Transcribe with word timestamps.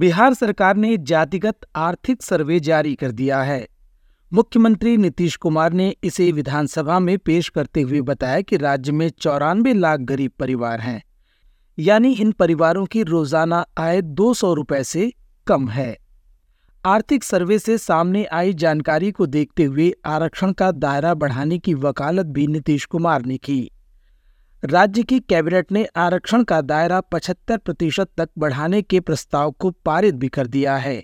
बिहार 0.00 0.34
सरकार 0.34 0.76
ने 0.76 0.96
जातिगत 0.98 1.66
आर्थिक 1.76 2.22
सर्वे 2.22 2.58
जारी 2.60 2.94
कर 2.94 3.10
दिया 3.12 3.42
है। 3.42 3.66
मुख्यमंत्री 4.32 4.96
नीतीश 4.96 5.34
कुमार 5.36 5.72
ने 5.72 5.88
इसे 6.04 6.30
विधानसभा 6.32 6.98
में 6.98 7.16
पेश 7.18 7.48
करते 7.48 7.80
हुए 7.80 8.00
बताया 8.00 8.40
कि 8.40 8.56
राज्य 8.56 8.92
में 8.92 9.08
चौरानवे 9.10 9.72
लाख 9.74 10.00
गरीब 10.02 10.32
परिवार 10.38 10.80
हैं, 10.80 11.02
यानी 11.78 12.12
इन 12.14 12.30
परिवारों 12.32 12.84
की 12.86 13.02
रोज़ाना 13.02 13.64
आय 13.78 14.00
दो 14.02 14.32
सौ 14.34 14.52
रुपए 14.54 14.82
से 14.84 15.12
कम 15.46 15.68
है। 15.68 15.96
आर्थिक 16.84 17.24
सर्वे 17.24 17.58
से 17.58 17.76
सामने 17.78 18.24
आई 18.24 18.54
जानकारी 18.54 19.10
को 19.12 19.26
देखते 19.28 19.64
हुए 19.64 19.92
आरक्षण 20.06 20.52
का 20.52 20.70
दायरा 20.72 21.12
बढ़ाने 21.16 21.58
की 21.58 21.74
वकालत 21.76 22.26
भी 22.28 22.46
नीतीश 22.46 22.84
कुमार 22.86 23.24
ने 23.24 23.36
की। 23.38 23.60
राज्य 24.62 25.02
की 25.02 25.18
कैबिनेट 25.20 25.70
ने 25.72 25.84
आरक्षण 25.96 26.42
का 26.44 26.60
दायरा 26.60 27.00
75 27.12 27.58
प्रतिशत 27.58 28.08
तक 28.18 28.28
बढ़ाने 28.38 28.80
के 28.82 28.98
प्रस्ताव 29.00 29.50
को 29.50 29.70
पारित 29.84 30.14
भी 30.14 30.28
कर 30.28 30.46
दिया 30.46 30.76
है। 30.76 31.02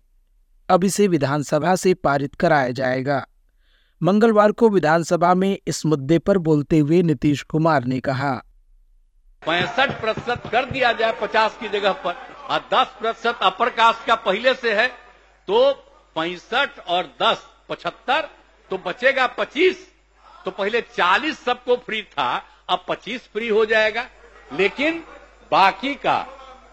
अब 0.69 0.85
इसे 0.85 1.07
विधानसभा 1.09 1.75
से 1.77 1.95
पारित 1.95 2.35
कराया 2.35 2.71
जाएगा। 2.71 3.25
मंगलवार 4.01 4.53
को 4.53 4.69
विधानसभा 4.69 5.33
में 5.35 5.59
इस 5.67 5.85
मुद्दे 5.87 6.19
पर 6.19 6.39
बोलते 6.41 6.79
हुए 6.79 7.03
नीतीश 7.03 7.43
कुमार 7.43 7.85
ने 7.85 8.01
कहा, 8.01 8.35
पैंसठ 9.43 10.01
प्रतिशत 10.01 10.51
कर 10.53 10.71
दिया 10.71 10.93
जाए 10.93 11.19
पचास 11.23 11.57
की 11.61 11.69
जगह 11.69 11.93
पर, 12.05 12.15
और 12.51 12.69
दस 12.75 12.97
प्रतिशत 13.01 13.39
अपर 13.43 13.71
कास्ट 13.71 14.07
का 14.07 14.15
पहले 14.15 14.55
से 14.55 14.75
है 14.75 14.89
तो 15.49 15.73
पैंसठ 16.17 16.79
और 16.89 17.13
दस 17.23 17.47
पचहत्तर 17.69 18.29
तो 18.71 18.79
बचेगा 18.87 19.27
पच्चीस। 19.39 19.87
तो 20.47 20.51
पहले 20.51 20.81
चालीस 20.81 21.39
सबको 21.39 21.77
फ्री 21.77 22.03
था, 22.03 22.43
अब 22.69 22.85
25 22.89 23.21
फ्री 23.33 23.49
हो 23.49 23.65
जाएगा। 23.67 24.07
लेकिन 24.53 24.99
बाकी 25.53 25.95
का 25.95 26.19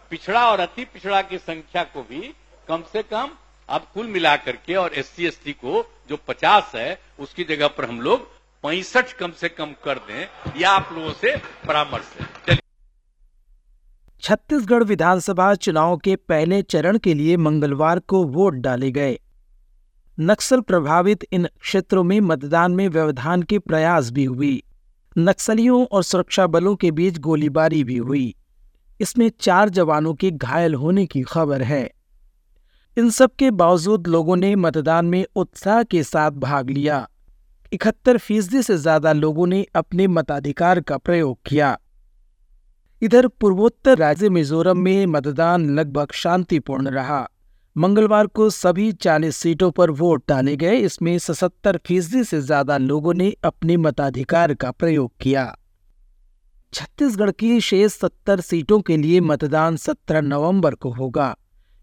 पिछड़ा 0.09 0.45
और 0.51 0.59
अति 0.59 0.85
पिछड़ा 0.85 1.21
की 1.21 1.37
संख्या 1.37 1.83
को 1.83 2.01
भी 2.01 2.33
कम 2.67 2.83
से 2.93 3.03
कम 3.03 3.31
अब 3.69 3.87
कुल 3.93 4.07
मिलाकर 4.07 4.55
के 4.55 4.75
और 4.75 4.93
एस 4.93 5.07
सी 5.07 5.53
को 5.53 5.83
जो 6.09 6.17
50 6.27 6.71
है, 6.75 6.99
उसकी 7.19 7.43
जगह 7.43 7.67
पर 7.67 7.85
हम 7.85 8.01
लोग 8.01 8.27
पैंसठ 8.63 9.11
कम 9.11 9.31
से 9.31 9.49
कम 9.49 9.73
कर 9.83 9.97
दें, 10.07 10.27
या 10.59 10.71
आप 10.71 10.89
लोगों 10.93 11.11
से 11.11 11.35
परामर्श 11.67 12.13
चलिए। 12.47 12.57
छत्तीसगढ़ 14.21 14.83
विधानसभा 14.83 15.53
चुनाव 15.55 15.97
के 15.97 16.15
पहले 16.15 16.61
चरण 16.61 16.97
के 16.97 17.13
लिए 17.13 17.37
मंगलवार 17.37 17.99
को 17.99 18.23
वोट 18.23 18.53
डाले 18.53 18.91
गए। 18.91 19.19
नक्सल 20.19 20.61
प्रभावित 20.61 21.25
इन 21.31 21.47
क्षेत्रों 21.61 22.03
में 22.03 22.19
मतदान 22.21 22.71
में 22.71 22.87
व्यवधान 22.89 23.43
के 23.43 23.59
प्रयास 23.59 24.11
भी 24.11 24.25
हुई। 24.25 24.63
नक्सलियों 25.17 25.85
और 25.85 26.03
सुरक्षा 26.03 26.47
बलों 26.47 26.75
के 26.75 26.91
बीच 26.91 27.17
गोलीबारी 27.17 27.83
भी 27.83 27.97
हुई। 27.97 28.35
इसमें 29.01 29.31
चार 29.39 29.69
जवानों 29.69 30.13
के 30.13 30.31
घायल 30.31 30.73
होने 30.73 31.05
की 31.05 31.21
खबर 31.21 31.61
है। 31.61 31.89
इन 32.97 33.09
सब 33.09 33.35
के 33.35 33.51
बावजूद 33.51 34.07
लोगों 34.07 34.35
ने 34.35 34.55
मतदान 34.55 35.05
में 35.05 35.25
उत्साह 35.35 35.83
के 35.83 36.03
साथ 36.03 36.31
भाग 36.31 36.69
लिया। 36.69 37.09
इकहत्तर 37.73 38.17
फ़ीसदी 38.17 38.61
से 38.61 38.77
ज़्यादा 38.77 39.13
लोगों 39.13 39.47
ने 39.47 39.65
अपने 39.75 40.07
मताधिकार 40.07 40.81
का 40.81 40.97
प्रयोग 40.97 41.37
किया। 41.45 41.77
इधर 43.01 43.27
पूर्वोत्तर 43.27 43.97
राज्य 43.97 44.29
मिजोरम 44.29 44.77
में 44.77 45.05
मतदान 45.05 45.69
लगभग 45.69 46.11
शांतिपूर्ण 46.11 46.89
रहा। 46.89 47.29
मंगलवार 47.75 48.27
को 48.27 48.49
सभी 48.49 48.91
40 48.91 49.37
सीटों 49.37 49.69
पर 49.71 49.91
वोट 49.91 50.23
डाले 50.27 50.55
गए, 50.55 50.75
इसमें 50.77 51.17
सतहत्तर 51.19 51.77
फ़ीसदी 51.77 52.23
से 52.23 52.41
ज़्यादा 52.41 52.77
लोगों 52.77 53.13
ने 53.13 53.33
अपने 53.43 53.77
मताधिकार 53.77 54.53
का 54.53 54.71
प्रयोग 54.71 55.11
किया। 55.21 55.45
छत्तीसगढ़ 56.73 57.31
की 57.31 57.59
शेष 57.61 57.93
सत्तर 57.93 58.41
सीटों 58.41 58.79
के 58.81 58.97
लिए 58.97 59.21
मतदान 59.21 59.77
17 59.77 60.21
नवंबर 60.21 60.75
को 60.75 60.91
होगा। 60.91 61.35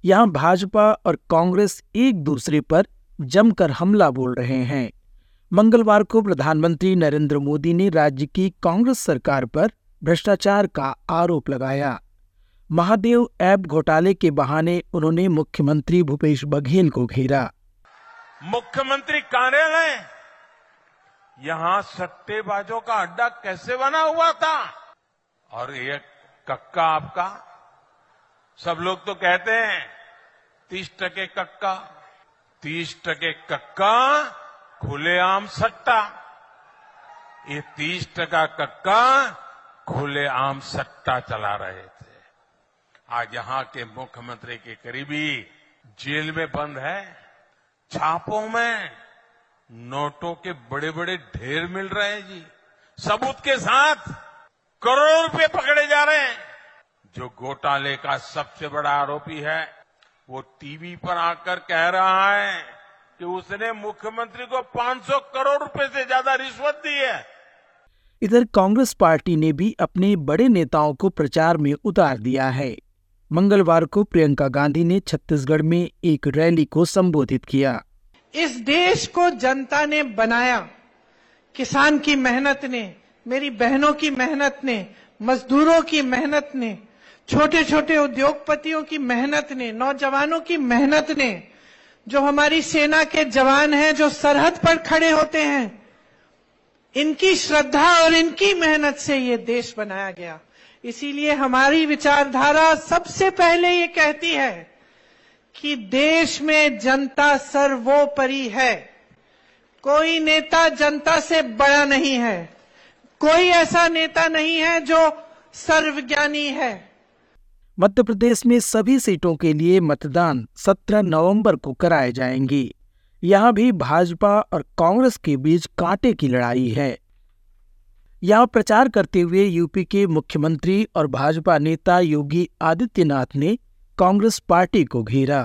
यहाँ 0.04 0.30
भाजपा 0.30 0.92
और 1.06 1.18
कांग्रेस 1.30 1.82
एक 1.96 2.22
दूसरे 2.24 2.60
पर 2.60 2.86
जमकर 3.18 3.70
हमला 3.70 4.10
बोल 4.10 4.34
रहे 4.34 4.62
हैं। 4.64 4.90
मंगलवार 5.52 6.02
को 6.02 6.22
प्रधानमंत्री 6.22 6.94
नरेंद्र 6.96 7.38
मोदी 7.38 7.72
ने 7.74 7.88
राज्य 7.88 8.26
की 8.26 8.48
कांग्रेस 8.62 8.98
सरकार 8.98 9.44
पर 9.46 9.72
भ्रष्टाचार 10.02 10.66
का 10.66 10.94
आरोप 11.10 11.50
लगाया। 11.50 12.00
महादेव 12.72 13.30
ऐप 13.40 13.60
घोटाले 13.60 14.14
के 14.14 14.30
बहाने 14.30 14.82
उन्होंने 14.94 15.28
मुख्यमंत्री 15.28 16.02
भूपेश 16.02 16.44
बघेल 16.44 16.90
को 16.90 17.06
घेरा। 17.06 17.50
मुख्यमंत्री 18.42 19.20
कार्यालय 19.20 20.06
यहाँ 21.38 21.82
सट्टेबाजों 21.82 22.80
का 22.80 22.94
अड्डा 22.94 23.28
कैसे 23.28 23.76
बना 23.76 24.00
हुआ 24.00 24.32
था? 24.32 24.72
और 25.50 25.74
ये 25.74 25.98
कक्का 26.48 26.82
आपका? 26.82 27.46
सब 28.58 28.76
लोग 28.80 29.06
तो 29.06 29.14
कहते 29.14 29.50
हैं, 29.50 29.86
तीस 30.70 30.90
टके 31.00 31.26
कक्का। 31.26 31.74
तीस 32.62 33.02
टके 33.04 33.32
कक्का, 33.32 34.24
खुलेआम 34.86 35.46
सट्टा। 35.46 36.00
ये 37.48 37.60
तीस 37.60 38.14
टका 38.16 38.46
कक्का, 38.46 39.30
खुलेआम 39.88 40.60
सट्टा 40.60 41.20
चला 41.20 41.56
रहे 41.56 41.82
थे। 41.82 42.09
आज 43.10 43.34
यहाँ 43.34 43.62
के 43.74 43.84
मुख्यमंत्री 43.86 44.56
के 44.56 44.74
करीबी 44.76 45.26
जेल 45.98 46.30
में 46.32 46.46
बंद 46.48 46.76
है, 46.78 47.02
छापों 47.90 48.40
में 48.48 48.90
नोटों 49.70 50.32
के 50.36 50.52
बड़े 50.70 50.90
बड़े 50.90 51.16
ढेर 51.34 51.66
मिल 51.68 51.88
रहे 51.88 52.08
हैं 52.08 52.20
जी। 52.28 52.42
सबूत 52.98 53.40
के 53.40 53.56
साथ 53.58 54.08
करोड़ों 54.82 55.22
रुपए 55.22 55.46
पकड़े 55.48 55.86
जा 55.86 56.02
रहे 56.04 56.18
हैं। 56.18 56.36
जो 57.16 57.28
घोटाले 57.30 57.94
का 57.96 58.16
सबसे 58.18 58.68
बड़ा 58.68 58.90
आरोपी 58.90 59.38
है, 59.40 59.62
वो 60.28 60.40
टीवी 60.60 60.94
पर 60.96 61.16
आकर 61.18 61.58
कह 61.68 61.88
रहा 61.88 62.34
है 62.34 62.62
कि 63.18 63.24
उसने 63.26 63.72
मुख्यमंत्री 63.74 64.46
को 64.46 64.60
500 64.74 65.18
करोड़ 65.34 65.58
रुपए 65.58 65.86
से 65.88 66.04
ज़्यादा 66.04 66.34
रिश्वत 66.36 66.80
दी 66.84 66.94
है। 66.96 67.24
इधर 68.22 68.44
कांग्रेस 68.54 68.92
पार्टी 68.96 69.34
ने 69.36 69.52
भी 69.54 69.74
अपने 69.80 70.14
बड़े 70.22 70.48
नेताओं 70.50 70.94
को 70.94 71.08
प्रचार 71.10 71.56
में 71.56 71.72
उतार 71.74 72.18
दिया 72.18 72.48
है। 72.50 72.70
मंगलवार 73.32 73.84
को 73.84 74.04
प्रियंका 74.04 74.48
गांधी 74.48 74.84
ने 74.84 75.00
छत्तीसगढ़ 75.00 75.62
में 75.62 75.90
एक 76.04 76.26
रैली 76.26 76.64
को 76.64 76.84
संबोधित 76.84 77.44
किया। 77.44 77.84
इस 78.34 78.50
देश 78.50 79.06
को 79.06 79.30
जनता 79.30 79.86
ने 79.86 80.02
बनाया। 80.02 80.68
किसान 81.54 81.98
की 81.98 82.16
मेहनत 82.16 82.60
ने, 82.64 82.94
मेरी 83.28 83.50
बहनों 83.50 83.92
की 83.92 84.10
मेहनत 84.10 84.60
ने, 84.64 84.86
मजदूरों 85.22 85.82
की 85.82 86.02
मेहनत 86.02 86.52
ने 86.54 86.78
छोटे 87.28 87.64
छोटे 87.64 87.96
उद्योगपतियों 87.96 88.82
की 88.82 88.98
मेहनत 88.98 89.48
ने, 89.56 89.72
नौजवानों 89.72 90.40
की 90.40 90.56
मेहनत 90.56 91.06
ने, 91.18 91.42
जो 92.08 92.20
हमारी 92.20 92.62
सेना 92.62 93.04
के 93.04 93.24
जवान 93.24 93.74
हैं, 93.74 93.94
जो 93.94 94.08
सरहद 94.08 94.52
पर 94.52 94.76
खड़े 94.76 95.10
होते 95.10 95.42
हैं, 95.42 95.82
इनकी 96.94 97.34
श्रद्धा 97.34 98.04
और 98.04 98.14
इनकी 98.14 98.54
मेहनत 98.54 98.96
से 98.96 99.16
ये 99.16 99.36
देश 99.36 99.74
बनाया 99.78 100.10
गया। 100.10 100.40
इसीलिए 100.84 101.32
हमारी 101.32 101.86
विचारधारा 101.86 102.74
सबसे 102.74 103.30
पहले 103.30 103.80
ये 103.80 103.86
कहती 103.86 104.30
है 104.30 104.70
कि 105.60 105.76
देश 105.76 106.42
में 106.42 106.78
जनता 106.78 107.36
सर्वोपरि 107.36 108.48
है। 108.48 108.90
कोई 109.82 110.20
नेता 110.20 110.68
जनता 110.68 111.20
से 111.20 111.42
बड़ा 111.42 111.84
नहीं 111.84 112.14
है। 112.14 112.50
कोई 113.20 113.46
ऐसा 113.48 113.88
नेता 113.88 114.28
नहीं 114.28 114.56
है 114.56 114.80
जो 114.80 115.22
सर्वज्ञानी 115.54 116.46
है। 116.46 116.90
मध्य 117.78 118.02
प्रदेश 118.02 118.46
में 118.46 118.60
सभी 118.60 118.98
सीटों 118.98 119.36
के 119.36 119.52
लिए 119.52 119.80
मतदान 119.80 120.48
17 120.56 121.02
नवंबर 121.02 121.56
को 121.56 121.72
कराए 121.72 122.12
जाएँगे। 122.12 122.74
यहाँ 123.24 123.52
भी 123.52 123.72
भाजपा 123.72 124.40
और 124.40 124.62
कांग्रेस 124.62 125.16
के 125.16 125.36
बीच 125.36 125.66
कांटे 125.66 126.12
की 126.12 126.28
लड़ाई 126.28 126.68
है। 126.68 126.98
यहाँ 128.22 128.46
प्रचार 128.46 128.88
करते 128.88 129.20
हुए 129.20 129.44
यूपी 129.44 129.84
के 129.84 130.06
मुख्यमंत्री 130.06 130.86
और 130.96 131.06
भाजपा 131.06 131.56
नेता 131.58 131.98
योगी 132.00 132.48
आदित्यनाथ 132.62 133.36
ने 133.36 133.54
कांग्रेस 133.98 134.38
पार्टी 134.48 134.84
को 134.84 135.02
घेरा। 135.02 135.42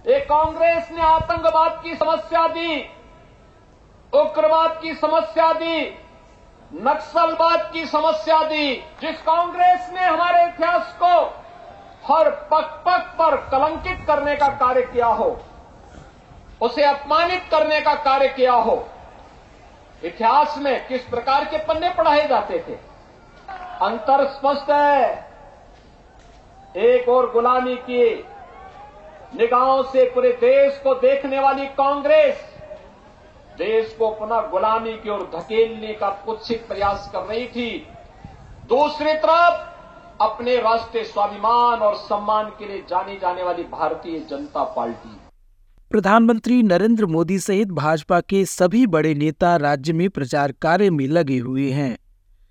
कांग्रेस 0.00 0.88
ने 0.92 1.02
आतंकवाद 1.02 1.80
की 1.84 1.94
समस्या 1.94 2.46
दी, 2.48 2.76
उग्रवाद 4.12 4.78
की 4.82 4.94
समस्या 4.94 5.52
दी, 5.52 5.82
नक्सलवाद 6.82 7.70
की 7.72 7.84
समस्या 7.86 8.42
दी। 8.44 8.72
जिस 9.02 9.20
कांग्रेस 9.22 9.90
ने 9.94 10.04
हमारे 10.04 10.46
इतिहास 10.46 10.96
को 11.02 11.14
हर 12.06 12.30
पक 12.50 12.82
पक 12.86 13.14
पर 13.18 13.36
कलंकित 13.50 14.06
करने 14.06 14.36
का 14.36 14.48
कार्य 14.56 14.82
किया 14.84 15.06
हो, 15.08 15.38
उसे 16.60 16.84
अपमानित 16.84 17.48
करने 17.50 17.80
का 17.80 17.94
कार्य 18.02 18.28
किया 18.28 18.52
हो 18.54 18.84
इतिहास 20.04 20.54
में 20.58 20.86
किस 20.88 21.02
प्रकार 21.02 21.44
के 21.44 21.58
पन्ने 21.58 21.90
पढ़ाए 21.90 22.26
जाते 22.28 22.58
थे? 22.58 22.74
अंतर 23.82 24.26
स्पष्ट 24.26 24.70
है। 24.70 25.26
एक 26.76 27.08
और 27.08 27.30
गुलामी 27.32 27.74
की, 27.76 28.24
निगाहों 29.36 29.82
से 29.82 30.04
पूरे 30.10 30.32
देश 30.32 30.80
को 30.84 30.94
देखने 30.94 31.38
वाली 31.40 31.66
कांग्रेस, 31.66 32.40
देश 33.58 33.96
को 33.98 34.10
पुनः 34.10 34.40
गुलामी 34.40 34.92
की 34.92 35.10
ओर 35.10 35.30
धकेलने 35.36 35.94
का 35.94 36.10
कुत्सित 36.26 36.66
प्रयास 36.68 37.10
कर 37.12 37.20
रही 37.20 37.46
थी। 37.46 37.88
दूसरी 38.68 39.12
तरफ़, 39.14 39.64
अपने 40.20 40.56
राष्ट्रीय 40.56 41.04
स्वाभिमान 41.04 41.80
और 41.80 41.94
सम्मान 41.96 42.50
के 42.58 42.66
लिए 42.66 42.84
जानी 42.88 43.16
जाने 43.16 43.42
वाली 43.42 43.62
भारतीय 43.62 44.18
जनता 44.20 44.64
पार्टी 44.64 45.20
प्रधानमंत्री 45.90 46.62
नरेंद्र 46.62 47.06
मोदी 47.06 47.38
सहित 47.38 47.68
भाजपा 47.68 48.20
के 48.20 48.44
सभी 48.44 48.86
बड़े 48.86 49.14
नेता 49.14 49.56
राज्य 49.56 49.92
में 49.92 50.10
प्रचार 50.10 50.52
कार्य 50.52 50.90
में 50.90 51.06
लगे 51.08 51.38
हुए 51.38 51.70
हैं। 51.70 51.98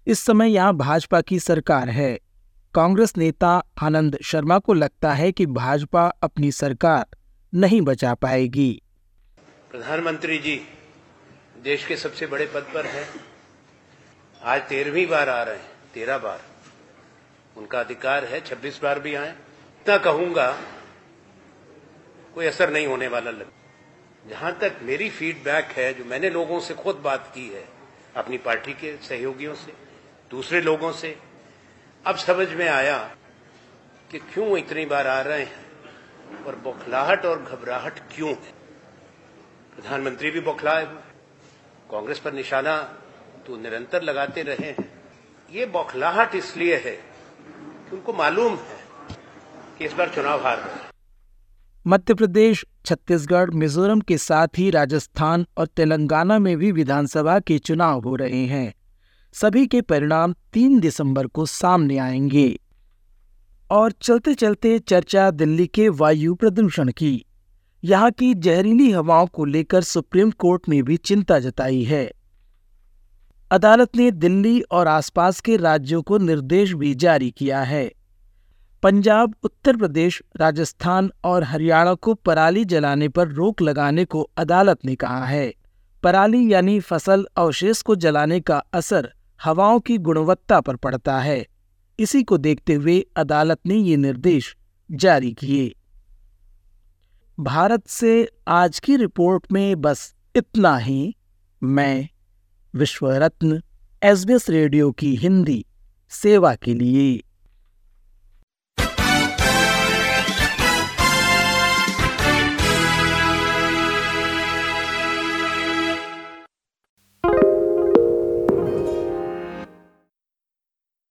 इस 0.08 0.20
समय 0.20 0.50
यहाँ 0.50 0.74
भाजपा 0.74 1.22
की 1.22 1.40
सरकार 1.40 1.90
है। 1.90 2.20
कांग्रेस 2.74 3.14
नेता 3.18 3.64
आनंद 3.82 4.18
शर्मा 4.24 4.60
को 4.60 4.74
लगता 4.74 5.14
है 5.14 5.32
कि 5.32 5.46
भाजपा 5.46 6.06
अपनी 6.24 6.52
सरकार 6.52 7.06
नहीं 7.54 7.82
बचा 7.82 8.14
पाएगी। 8.14 8.82
प्रधानमंत्री 9.72 10.38
जी, 10.38 10.56
देश 11.64 11.86
के 11.86 11.98
सबसे 11.98 12.28
बड़े 12.28 12.46
पद 12.46 12.68
पर 12.74 12.86
हैं। 12.86 13.08
आज 14.44 14.62
तेरहवीं 14.62 15.08
बार 15.08 15.30
आ 15.30 15.44
रहे 15.44 15.56
हैं, 15.56 15.72
तेरह 15.94 16.18
बार। 16.18 16.42
उनका 17.58 17.80
अधिकार 17.80 18.26
है, 18.26 18.40
छब्बीस 18.40 18.80
बार 18.84 19.00
भी 19.00 19.16
आए। 19.16 19.30
इतना 19.30 19.98
कहूँगा 19.98 20.58
कोई 22.36 22.46
असर 22.46 22.70
नहीं 22.70 22.88
होने 22.88 23.08
वाला 23.08 23.32
लग। 23.32 23.52
जहाँ 24.30 24.58
तक 24.60 24.80
मेरी 24.82 25.10
फीडबैक 25.10 25.66
है, 25.66 25.94
जो 25.94 26.06
मैंने 26.06 26.30
लोगों 26.30 26.60
से 26.60 26.74
खुद 26.74 26.96
बात 26.96 27.32
की 27.36 27.48
है, 27.50 27.68
अपनी 28.16 28.38
पार्टी 28.38 28.74
के 28.74 28.98
सहयोगियों 28.98 29.56
से, 29.56 29.74
दूसरे 30.32 30.62
लोगों 30.62 30.92
से, 30.92 31.20
अब 32.06 32.16
समझ 32.16 32.48
में 32.50 32.68
आया 32.70 32.98
कि 34.12 34.20
क्यों 34.20 34.58
इतनी 34.58 34.86
बार 34.86 35.08
आ 35.08 35.22
रहे 35.22 35.44
हैं 35.44 36.44
और 36.46 36.56
बौखलाहट 36.56 37.26
और 37.26 37.42
घबराहट 37.42 38.00
क्यों 38.00 38.30
है। 38.30 38.54
प्रधानमंत्री 39.76 40.32
भी 40.32 40.40
बौखलाए 40.40 40.86
हुए। 40.86 41.02
कांग्रेस 41.92 42.20
पर 42.20 42.34
निशाना 42.34 42.78
तो 43.48 43.58
निरंतर 43.58 44.02
लगाते 44.02 44.42
रहे 44.42 44.72
हैं। 44.72 45.04
ये 45.52 45.66
बौखलाहट 45.66 46.36
इसलिए 46.36 46.76
है 46.76 46.92
कि 46.92 47.96
उनको 47.96 48.14
मालूम 48.14 48.56
है 48.56 48.84
कि 49.80 49.86
इस 49.86 49.94
बार 49.94 50.10
चुनाव 50.10 50.44
हार 50.44 50.58
रहे 50.58 50.76
हैं। 50.76 50.95
मध्य 51.88 52.14
प्रदेश, 52.14 52.66
छत्तीसगढ़, 52.86 53.50
मिजोरम 53.50 54.00
के 54.00 54.18
साथ 54.18 54.48
ही 54.58 54.70
राजस्थान 54.70 55.46
और 55.58 55.68
तेलंगाना 55.68 56.40
में 56.40 56.58
भी 56.58 56.72
विधानसभा 56.72 57.40
के 57.40 57.60
चुनाव 57.60 58.02
हो 58.02 58.16
रहे 58.16 58.46
हैं। 58.46 58.74
सभी 59.34 59.68
के 59.68 59.82
परिणाम 59.82 60.36
तीन 60.54 60.80
दिसंबर 60.80 61.28
को 61.28 61.46
सामने 61.46 61.98
आएँगे। 61.98 62.60
और 63.72 63.92
चलते 63.92 64.34
चलते 64.34 64.80
चर्चा 64.80 65.32
दिल्ली 65.32 65.68
के 65.68 65.90
वायु 65.90 66.36
प्रदूषण 66.36 66.92
की। 66.92 67.26
यहाँ 67.84 68.12
की 68.12 68.34
जहरीली 68.34 68.92
हवाओं 68.92 69.28
को 69.28 69.46
लेकर 69.46 69.82
सुप्रीम 69.82 70.32
कोर्ट 70.32 70.70
ने 70.70 70.82
भी 70.82 70.98
चिंता 70.98 71.40
जताई 71.40 71.84
है। 71.84 72.12
अदालत 73.52 73.96
ने 73.96 74.12
दिल्ली 74.12 74.62
और 74.62 74.88
आसपास 74.88 75.42
के 75.42 75.58
राज्यों 75.58 76.02
को 76.02 76.18
निर्देश 76.18 76.74
भी 76.74 76.96
जारी 76.96 77.32
किया 77.32 77.62
है। 77.62 77.92
पंजाब, 78.86 79.36
उत्तर 79.44 79.78
प्रदेश, 79.78 80.24
राजस्थान 80.38 81.12
और 81.24 81.44
हरियाणा 81.44 81.94
को 81.94 82.14
पराली 82.14 82.66
जलाने 82.66 83.10
पर 83.10 83.28
रोक 83.28 83.62
लगाने 83.62 84.06
को 84.06 84.22
अदालत 84.38 84.86
ने 84.86 84.96
कहा 84.96 85.26
है। 85.26 85.54
पराली 86.04 86.54
यानी 86.54 86.80
फ़सल 86.80 87.28
अवशेष 87.38 87.82
को 87.82 87.96
जलाने 87.96 88.40
का 88.40 88.58
असर 88.58 89.14
हवाओं 89.44 89.80
की 89.80 89.98
गुणवत्ता 89.98 90.62
पर 90.62 90.76
पड़ता 90.76 91.20
है। 91.20 91.48
इसी 92.00 92.24
को 92.24 92.38
देखते 92.38 92.74
हुए 92.74 93.06
अदालत 93.16 93.60
ने 93.66 93.76
ये 93.76 93.98
निर्देश 93.98 94.58
जारी 94.92 95.34
किए। 95.34 95.76
भारत 97.40 97.88
से 97.88 98.30
आज 98.48 98.80
की 98.80 98.96
रिपोर्ट 98.96 99.52
में 99.52 99.82
बस 99.82 100.16
इतना 100.36 100.78
ही। 100.78 101.16
मैं 101.64 102.10
विश्व 102.76 103.12
रत्न 103.12 103.62
एसबीएस 104.04 104.50
रेडियो 104.50 104.92
की 104.92 105.16
हिंदी, 105.16 105.66
सेवा 106.10 106.56
के 106.56 106.74
लिए। 106.74 107.25